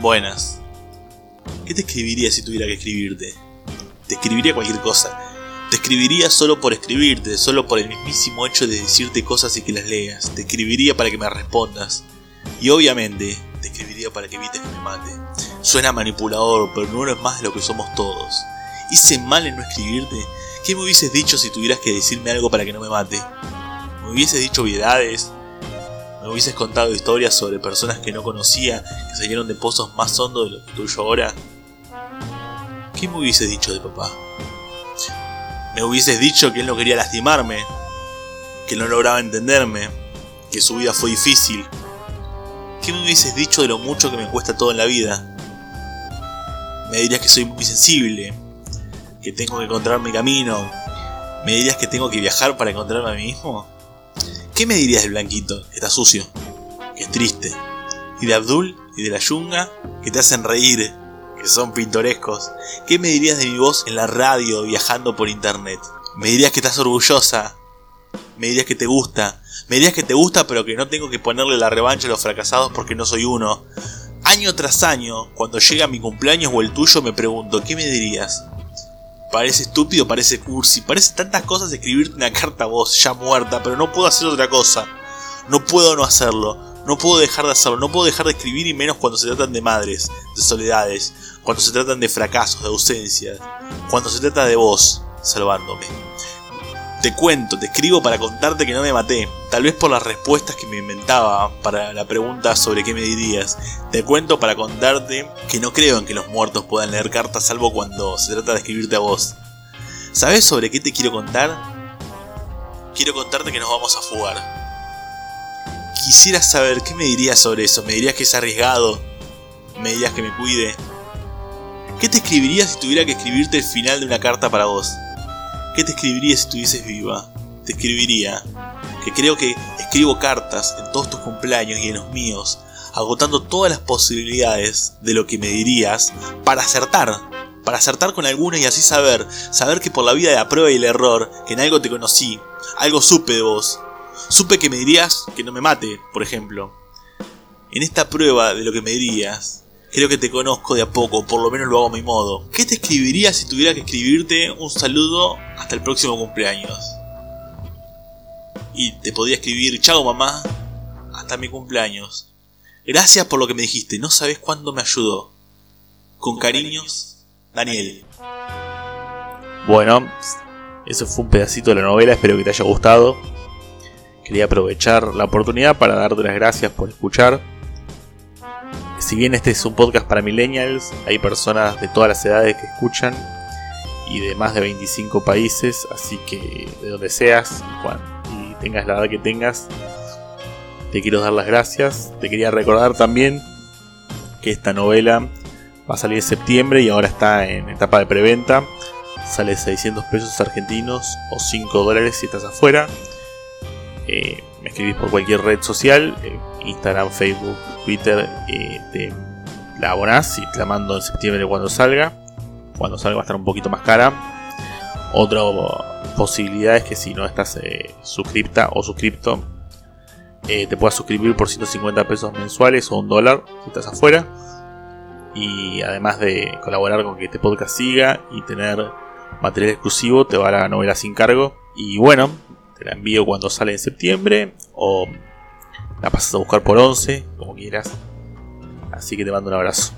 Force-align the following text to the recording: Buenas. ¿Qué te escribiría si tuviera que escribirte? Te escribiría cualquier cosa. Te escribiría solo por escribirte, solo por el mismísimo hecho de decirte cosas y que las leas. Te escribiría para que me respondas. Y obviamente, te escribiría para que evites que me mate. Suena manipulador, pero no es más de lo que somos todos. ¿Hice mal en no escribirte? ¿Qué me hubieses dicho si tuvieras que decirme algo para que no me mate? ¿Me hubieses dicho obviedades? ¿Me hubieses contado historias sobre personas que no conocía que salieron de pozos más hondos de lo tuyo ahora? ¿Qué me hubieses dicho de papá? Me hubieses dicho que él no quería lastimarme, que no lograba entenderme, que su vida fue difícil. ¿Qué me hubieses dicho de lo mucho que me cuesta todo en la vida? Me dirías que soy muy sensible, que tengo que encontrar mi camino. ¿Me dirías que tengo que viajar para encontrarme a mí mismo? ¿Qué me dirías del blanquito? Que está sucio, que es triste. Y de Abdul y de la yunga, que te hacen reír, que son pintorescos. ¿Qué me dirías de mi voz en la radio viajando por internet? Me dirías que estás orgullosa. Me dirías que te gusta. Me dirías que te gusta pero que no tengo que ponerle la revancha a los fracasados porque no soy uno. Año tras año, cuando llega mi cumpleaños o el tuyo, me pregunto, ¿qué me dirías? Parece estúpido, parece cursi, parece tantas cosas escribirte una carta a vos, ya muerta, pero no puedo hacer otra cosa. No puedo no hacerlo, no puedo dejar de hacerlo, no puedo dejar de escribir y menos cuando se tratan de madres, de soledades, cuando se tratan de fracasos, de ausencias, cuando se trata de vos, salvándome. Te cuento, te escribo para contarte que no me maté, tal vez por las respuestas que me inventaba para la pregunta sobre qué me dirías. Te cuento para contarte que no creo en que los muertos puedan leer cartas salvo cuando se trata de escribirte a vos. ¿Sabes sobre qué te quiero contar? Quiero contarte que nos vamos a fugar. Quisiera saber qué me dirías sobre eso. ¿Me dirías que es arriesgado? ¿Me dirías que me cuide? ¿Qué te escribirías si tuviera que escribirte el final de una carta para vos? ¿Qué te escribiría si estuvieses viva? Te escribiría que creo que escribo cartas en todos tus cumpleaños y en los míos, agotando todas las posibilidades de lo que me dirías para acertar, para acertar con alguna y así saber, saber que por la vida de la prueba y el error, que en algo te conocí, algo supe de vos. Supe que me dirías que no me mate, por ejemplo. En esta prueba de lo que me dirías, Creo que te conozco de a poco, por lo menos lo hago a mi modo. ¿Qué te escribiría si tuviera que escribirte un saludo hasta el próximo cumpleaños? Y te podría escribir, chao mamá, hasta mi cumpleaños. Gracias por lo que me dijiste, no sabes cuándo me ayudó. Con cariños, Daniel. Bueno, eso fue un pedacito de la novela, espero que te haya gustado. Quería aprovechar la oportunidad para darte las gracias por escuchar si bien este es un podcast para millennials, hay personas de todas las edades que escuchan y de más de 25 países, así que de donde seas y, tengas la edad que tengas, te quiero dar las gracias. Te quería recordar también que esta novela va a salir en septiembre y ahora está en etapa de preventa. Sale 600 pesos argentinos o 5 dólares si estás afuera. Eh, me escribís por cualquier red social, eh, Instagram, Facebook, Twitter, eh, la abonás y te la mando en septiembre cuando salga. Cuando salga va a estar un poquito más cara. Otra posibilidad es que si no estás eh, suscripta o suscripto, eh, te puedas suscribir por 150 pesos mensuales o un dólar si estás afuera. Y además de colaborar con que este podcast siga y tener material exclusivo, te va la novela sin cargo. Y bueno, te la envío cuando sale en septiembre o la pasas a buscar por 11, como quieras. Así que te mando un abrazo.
Buenas. 0.00 0.58
¿Qué 1.66 1.74
te 1.74 1.82
escribiría 1.82 2.30
si 2.30 2.40
tuviera 2.42 2.64
que 2.64 2.72
escribirte? 2.72 3.34
Te 4.06 4.14
escribiría 4.14 4.54
cualquier 4.54 4.80
cosa. 4.80 5.20
Te 5.68 5.76
escribiría 5.76 6.30
solo 6.30 6.58
por 6.58 6.72
escribirte, 6.72 7.36
solo 7.36 7.66
por 7.66 7.78
el 7.78 7.88
mismísimo 7.88 8.46
hecho 8.46 8.66
de 8.66 8.80
decirte 8.80 9.22
cosas 9.22 9.54
y 9.58 9.60
que 9.60 9.74
las 9.74 9.84
leas. 9.84 10.34
Te 10.34 10.40
escribiría 10.40 10.96
para 10.96 11.10
que 11.10 11.18
me 11.18 11.28
respondas. 11.28 12.02
Y 12.62 12.70
obviamente, 12.70 13.36
te 13.60 13.68
escribiría 13.68 14.10
para 14.10 14.26
que 14.26 14.36
evites 14.36 14.62
que 14.62 14.68
me 14.68 14.80
mate. 14.80 15.10
Suena 15.60 15.92
manipulador, 15.92 16.70
pero 16.74 16.86
no 16.90 17.06
es 17.12 17.20
más 17.20 17.36
de 17.36 17.48
lo 17.48 17.52
que 17.52 17.60
somos 17.60 17.94
todos. 17.94 18.34
¿Hice 18.90 19.18
mal 19.18 19.46
en 19.46 19.56
no 19.56 19.62
escribirte? 19.62 20.16
¿Qué 20.64 20.74
me 20.74 20.82
hubieses 20.82 21.12
dicho 21.12 21.36
si 21.36 21.50
tuvieras 21.50 21.78
que 21.80 21.92
decirme 21.92 22.30
algo 22.30 22.50
para 22.50 22.64
que 22.64 22.72
no 22.72 22.80
me 22.80 22.88
mate? 22.88 23.20
¿Me 24.04 24.12
hubieses 24.12 24.40
dicho 24.40 24.62
obviedades? 24.62 25.30
¿Me 26.20 26.28
hubieses 26.28 26.52
contado 26.52 26.92
historias 26.94 27.34
sobre 27.34 27.58
personas 27.58 27.98
que 28.00 28.12
no 28.12 28.22
conocía 28.22 28.82
que 28.82 29.16
salieron 29.16 29.48
de 29.48 29.54
pozos 29.54 29.94
más 29.94 30.20
hondos 30.20 30.50
de 30.50 30.58
lo 30.58 30.64
tuyo 30.74 31.00
ahora? 31.00 31.34
¿Qué 32.98 33.08
me 33.08 33.16
hubieses 33.16 33.48
dicho 33.48 33.72
de 33.72 33.80
papá? 33.80 34.10
Me 35.74 35.82
hubieses 35.82 36.20
dicho 36.20 36.52
que 36.52 36.60
él 36.60 36.66
no 36.66 36.76
quería 36.76 36.96
lastimarme, 36.96 37.64
que 38.68 38.76
no 38.76 38.86
lograba 38.86 39.18
entenderme, 39.18 39.88
que 40.52 40.60
su 40.60 40.76
vida 40.76 40.92
fue 40.92 41.08
difícil. 41.08 41.64
¿Qué 42.82 42.92
me 42.92 43.02
hubieses 43.02 43.34
dicho 43.34 43.62
de 43.62 43.68
lo 43.68 43.78
mucho 43.78 44.10
que 44.10 44.18
me 44.18 44.28
cuesta 44.28 44.54
todo 44.54 44.72
en 44.72 44.76
la 44.76 44.84
vida? 44.84 45.24
Me 46.90 46.98
dirías 46.98 47.20
que 47.22 47.28
soy 47.28 47.46
muy 47.46 47.64
sensible, 47.64 48.34
que 49.22 49.32
tengo 49.32 49.56
que 49.56 49.64
encontrar 49.64 49.98
mi 50.00 50.12
camino. 50.12 50.70
¿Me 51.46 51.54
dirías 51.54 51.76
que 51.76 51.86
tengo 51.86 52.10
que 52.10 52.20
viajar 52.20 52.58
para 52.58 52.72
encontrarme 52.72 53.10
a 53.10 53.14
mí 53.14 53.24
mismo? 53.24 53.79
¿Qué 54.60 54.66
me 54.66 54.74
dirías 54.74 55.04
del 55.04 55.12
blanquito? 55.12 55.66
Que 55.70 55.76
está 55.76 55.88
sucio, 55.88 56.22
que 56.94 57.04
es 57.04 57.10
triste. 57.10 57.50
Y 58.20 58.26
de 58.26 58.34
Abdul 58.34 58.76
y 58.94 59.04
de 59.04 59.08
la 59.08 59.18
yunga, 59.18 59.72
que 60.02 60.10
te 60.10 60.18
hacen 60.18 60.44
reír, 60.44 60.92
que 61.40 61.48
son 61.48 61.72
pintorescos. 61.72 62.50
¿Qué 62.86 62.98
me 62.98 63.08
dirías 63.08 63.38
de 63.38 63.46
mi 63.46 63.56
voz 63.56 63.84
en 63.86 63.96
la 63.96 64.06
radio 64.06 64.64
viajando 64.64 65.16
por 65.16 65.30
internet? 65.30 65.80
Me 66.18 66.28
dirías 66.28 66.52
que 66.52 66.60
estás 66.60 66.78
orgullosa. 66.78 67.56
Me 68.36 68.48
dirías 68.48 68.66
que 68.66 68.74
te 68.74 68.84
gusta. 68.84 69.42
Me 69.68 69.76
dirías 69.76 69.94
que 69.94 70.02
te 70.02 70.12
gusta 70.12 70.46
pero 70.46 70.62
que 70.66 70.76
no 70.76 70.88
tengo 70.88 71.08
que 71.08 71.18
ponerle 71.18 71.56
la 71.56 71.70
revancha 71.70 72.06
a 72.06 72.10
los 72.10 72.20
fracasados 72.20 72.70
porque 72.74 72.94
no 72.94 73.06
soy 73.06 73.24
uno. 73.24 73.64
Año 74.24 74.54
tras 74.54 74.82
año, 74.82 75.32
cuando 75.36 75.58
llega 75.58 75.86
mi 75.86 76.00
cumpleaños 76.00 76.52
o 76.54 76.60
el 76.60 76.74
tuyo, 76.74 77.00
me 77.00 77.14
pregunto, 77.14 77.64
¿qué 77.64 77.76
me 77.76 77.86
dirías? 77.86 78.44
Parece 79.30 79.62
estúpido, 79.62 80.08
parece 80.08 80.40
cursi, 80.40 80.80
parece 80.80 81.14
tantas 81.14 81.42
cosas 81.42 81.72
escribirte 81.72 82.16
una 82.16 82.32
carta 82.32 82.64
a 82.64 82.66
vos, 82.66 83.00
ya 83.00 83.14
muerta, 83.14 83.62
pero 83.62 83.76
no 83.76 83.92
puedo 83.92 84.08
hacer 84.08 84.26
otra 84.26 84.48
cosa. 84.48 84.86
No 85.48 85.64
puedo 85.64 85.94
no 85.94 86.02
hacerlo, 86.02 86.56
no 86.86 86.98
puedo 86.98 87.20
dejar 87.20 87.44
de 87.46 87.52
hacerlo, 87.52 87.78
no 87.78 87.92
puedo 87.92 88.06
dejar 88.06 88.26
de 88.26 88.32
escribir 88.32 88.66
y 88.66 88.74
menos 88.74 88.96
cuando 88.96 89.16
se 89.16 89.28
tratan 89.28 89.52
de 89.52 89.60
madres, 89.60 90.10
de 90.34 90.42
soledades, 90.42 91.12
cuando 91.42 91.62
se 91.62 91.70
tratan 91.70 92.00
de 92.00 92.08
fracasos, 92.08 92.62
de 92.62 92.68
ausencias, 92.68 93.38
cuando 93.88 94.10
se 94.10 94.20
trata 94.20 94.46
de 94.46 94.56
vos, 94.56 95.02
salvándome. 95.22 95.86
Te 97.02 97.14
cuento, 97.14 97.58
te 97.58 97.66
escribo 97.66 98.02
para 98.02 98.18
contarte 98.18 98.66
que 98.66 98.74
no 98.74 98.82
me 98.82 98.92
maté, 98.92 99.26
tal 99.50 99.62
vez 99.62 99.72
por 99.72 99.90
las 99.90 100.02
respuestas 100.02 100.54
que 100.56 100.66
me 100.66 100.76
inventaba 100.76 101.50
para 101.62 101.94
la 101.94 102.04
pregunta 102.04 102.54
sobre 102.54 102.84
qué 102.84 102.92
me 102.92 103.00
dirías. 103.00 103.56
Te 103.90 104.04
cuento 104.04 104.38
para 104.38 104.54
contarte 104.54 105.26
que 105.48 105.60
no 105.60 105.72
creo 105.72 105.96
en 105.96 106.04
que 106.04 106.12
los 106.12 106.28
muertos 106.28 106.66
puedan 106.66 106.90
leer 106.90 107.08
cartas 107.08 107.46
salvo 107.46 107.72
cuando 107.72 108.18
se 108.18 108.34
trata 108.34 108.52
de 108.52 108.58
escribirte 108.58 108.96
a 108.96 108.98
vos. 108.98 109.34
¿Sabes 110.12 110.44
sobre 110.44 110.70
qué 110.70 110.78
te 110.78 110.92
quiero 110.92 111.10
contar? 111.10 111.56
Quiero 112.94 113.14
contarte 113.14 113.50
que 113.50 113.60
nos 113.60 113.70
vamos 113.70 113.96
a 113.96 114.02
fugar. 114.02 114.36
Quisiera 116.04 116.42
saber 116.42 116.82
qué 116.82 116.94
me 116.94 117.04
dirías 117.04 117.38
sobre 117.38 117.64
eso. 117.64 117.82
¿Me 117.82 117.94
dirías 117.94 118.12
que 118.14 118.24
es 118.24 118.34
arriesgado? 118.34 119.00
¿Me 119.78 119.92
dirías 119.92 120.12
que 120.12 120.20
me 120.20 120.36
cuide? 120.36 120.74
¿Qué 121.98 122.10
te 122.10 122.18
escribirías 122.18 122.72
si 122.72 122.80
tuviera 122.80 123.06
que 123.06 123.12
escribirte 123.12 123.56
el 123.56 123.64
final 123.64 124.00
de 124.00 124.06
una 124.06 124.20
carta 124.20 124.50
para 124.50 124.66
vos? 124.66 124.92
¿Qué 125.80 125.84
te 125.84 125.92
escribiría 125.92 126.36
si 126.36 126.42
estuvieses 126.42 126.86
viva? 126.86 127.32
Te 127.64 127.72
escribiría 127.72 128.44
que 129.02 129.14
creo 129.14 129.34
que 129.34 129.56
escribo 129.78 130.18
cartas 130.18 130.74
en 130.78 130.92
todos 130.92 131.08
tus 131.08 131.20
cumpleaños 131.20 131.78
y 131.78 131.88
en 131.88 131.94
los 131.94 132.10
míos, 132.10 132.58
agotando 132.92 133.40
todas 133.44 133.70
las 133.70 133.78
posibilidades 133.78 134.98
de 135.00 135.14
lo 135.14 135.26
que 135.26 135.38
me 135.38 135.46
dirías 135.46 136.12
para 136.44 136.60
acertar, 136.60 137.18
para 137.64 137.78
acertar 137.78 138.12
con 138.12 138.26
alguna 138.26 138.58
y 138.58 138.66
así 138.66 138.82
saber, 138.82 139.26
saber 139.30 139.80
que 139.80 139.90
por 139.90 140.04
la 140.04 140.12
vida 140.12 140.28
de 140.28 140.36
la 140.36 140.50
prueba 140.50 140.70
y 140.70 140.76
el 140.76 140.84
error, 140.84 141.30
que 141.46 141.54
en 141.54 141.60
algo 141.60 141.80
te 141.80 141.88
conocí, 141.88 142.38
algo 142.76 143.00
supe 143.00 143.32
de 143.32 143.40
vos. 143.40 143.80
Supe 144.28 144.58
que 144.58 144.68
me 144.68 144.76
dirías 144.76 145.24
que 145.34 145.44
no 145.44 145.50
me 145.50 145.62
mate, 145.62 145.98
por 146.12 146.22
ejemplo. 146.22 146.74
En 147.72 147.82
esta 147.82 148.10
prueba 148.10 148.52
de 148.52 148.64
lo 148.64 148.72
que 148.72 148.82
me 148.82 148.90
dirías, 148.90 149.64
Creo 149.92 150.08
que 150.08 150.18
te 150.18 150.30
conozco 150.30 150.76
de 150.76 150.82
a 150.82 150.90
poco, 150.90 151.26
por 151.26 151.42
lo 151.42 151.50
menos 151.50 151.66
lo 151.66 151.78
hago 151.78 151.88
a 151.88 151.92
mi 151.92 152.02
modo. 152.02 152.48
¿Qué 152.50 152.64
te 152.64 152.74
escribiría 152.74 153.32
si 153.32 153.48
tuviera 153.48 153.74
que 153.74 153.80
escribirte 153.80 154.52
un 154.52 154.70
saludo 154.70 155.36
hasta 155.58 155.74
el 155.74 155.82
próximo 155.82 156.16
cumpleaños? 156.16 156.78
Y 158.72 158.92
te 159.00 159.12
podría 159.12 159.34
escribir, 159.34 159.80
chao 159.80 160.04
mamá, 160.04 160.44
hasta 161.12 161.36
mi 161.36 161.48
cumpleaños. 161.48 162.32
Gracias 162.86 163.26
por 163.26 163.40
lo 163.40 163.48
que 163.48 163.54
me 163.54 163.62
dijiste, 163.62 163.98
no 163.98 164.10
sabes 164.10 164.38
cuándo 164.38 164.72
me 164.72 164.82
ayudó. 164.82 165.32
Con 166.18 166.38
cariños, 166.38 167.24
Daniel. 167.52 168.04
Bueno, 169.66 170.08
eso 170.86 171.04
fue 171.06 171.24
un 171.24 171.30
pedacito 171.30 171.70
de 171.70 171.76
la 171.76 171.88
novela, 171.88 172.12
espero 172.12 172.36
que 172.36 172.44
te 172.44 172.50
haya 172.50 172.64
gustado. 172.64 173.16
Quería 174.24 174.44
aprovechar 174.44 175.16
la 175.16 175.24
oportunidad 175.24 175.78
para 175.78 175.96
darte 175.96 176.22
las 176.22 176.34
gracias 176.36 176.70
por 176.70 176.88
escuchar 176.88 177.49
si 179.10 179.16
bien 179.16 179.34
este 179.34 179.50
es 179.50 179.64
un 179.64 179.74
podcast 179.74 180.06
para 180.06 180.22
millennials, 180.22 180.92
hay 181.04 181.18
personas 181.18 181.80
de 181.80 181.88
todas 181.88 182.10
las 182.10 182.24
edades 182.24 182.54
que 182.54 182.66
escuchan 182.68 183.12
y 184.08 184.20
de 184.20 184.36
más 184.36 184.54
de 184.54 184.60
25 184.60 185.24
países, 185.24 185.84
así 185.90 186.16
que 186.28 186.68
de 186.80 186.90
donde 186.90 187.08
seas 187.08 187.64
y, 188.30 188.54
tengas 188.62 188.86
la 188.86 188.98
edad 188.98 189.10
que 189.10 189.18
tengas, 189.18 189.66
te 190.92 191.02
quiero 191.02 191.20
dar 191.22 191.32
las 191.32 191.48
gracias. 191.48 192.12
Te 192.20 192.30
quería 192.30 192.52
recordar 192.52 192.96
también 192.96 193.42
que 194.42 194.52
esta 194.52 194.72
novela 194.72 195.26
va 195.90 195.96
a 195.96 195.98
salir 195.98 196.18
en 196.18 196.22
septiembre 196.22 196.80
y 196.80 196.88
ahora 196.88 197.08
está 197.08 197.48
en 197.48 197.68
etapa 197.68 197.98
de 197.98 198.06
preventa. 198.06 198.62
Sale 199.28 199.56
600 199.56 200.04
pesos 200.04 200.40
argentinos 200.40 201.16
o 201.32 201.40
5 201.40 201.82
dólares 201.82 202.14
si 202.14 202.26
estás 202.26 202.44
afuera. 202.44 202.86
Eh, 204.06 204.44
me 204.62 204.68
escribís 204.68 204.94
por 204.94 205.10
cualquier 205.10 205.40
red 205.40 205.60
social, 205.62 206.16
eh, 206.22 206.38
Instagram, 206.64 207.10
Facebook, 207.10 207.56
Twitter, 207.84 208.28
eh, 208.48 209.12
la 209.80 209.92
abonás 209.92 210.38
y 210.38 210.46
te 210.52 210.58
la 210.58 210.66
mando 210.66 210.96
en 210.96 211.02
septiembre 211.02 211.46
cuando 211.46 211.68
salga. 211.68 212.12
Cuando 212.76 212.98
salga 212.98 213.16
va 213.16 213.22
a 213.22 213.24
estar 213.24 213.36
un 213.36 213.44
poquito 213.44 213.70
más 213.70 213.80
cara. 213.82 214.12
Otra 215.12 215.40
posibilidad 216.16 216.76
es 216.76 216.84
que 216.84 216.94
si 216.94 217.14
no 217.14 217.24
estás 217.24 217.56
eh, 217.56 217.94
suscripta 218.02 218.68
o 218.72 218.82
suscripto, 218.82 219.42
eh, 220.48 220.66
te 220.66 220.76
puedas 220.76 220.94
suscribir 220.94 221.36
por 221.36 221.48
150 221.48 222.06
pesos 222.06 222.32
mensuales 222.32 222.90
o 222.90 222.98
un 222.98 223.08
dólar 223.08 223.42
si 223.62 223.68
estás 223.68 223.86
afuera. 223.86 224.26
Y 225.34 225.82
además 225.82 226.18
de 226.18 226.58
colaborar 226.62 227.04
con 227.04 227.16
que 227.16 227.26
este 227.26 227.38
podcast 227.38 227.76
siga 227.76 228.20
y 228.32 228.42
tener 228.42 228.84
material 229.40 229.72
exclusivo, 229.72 230.26
te 230.26 230.36
va 230.36 230.50
la 230.50 230.68
novela 230.68 230.94
sin 230.94 231.14
cargo. 231.14 231.56
Y 231.76 231.98
bueno, 231.98 232.30
te 232.76 232.84
la 232.84 232.92
envío 232.92 233.24
cuando 233.24 233.48
sale 233.48 233.72
en 233.72 233.78
septiembre 233.78 234.54
o 234.74 235.06
la 236.02 236.10
pasas 236.10 236.34
a 236.34 236.38
buscar 236.38 236.62
por 236.62 236.78
11, 236.78 237.24
como 237.36 237.54
quieras. 237.54 237.90
Así 238.92 239.16
que 239.16 239.24
te 239.24 239.32
mando 239.32 239.48
un 239.48 239.54
abrazo. 239.54 239.92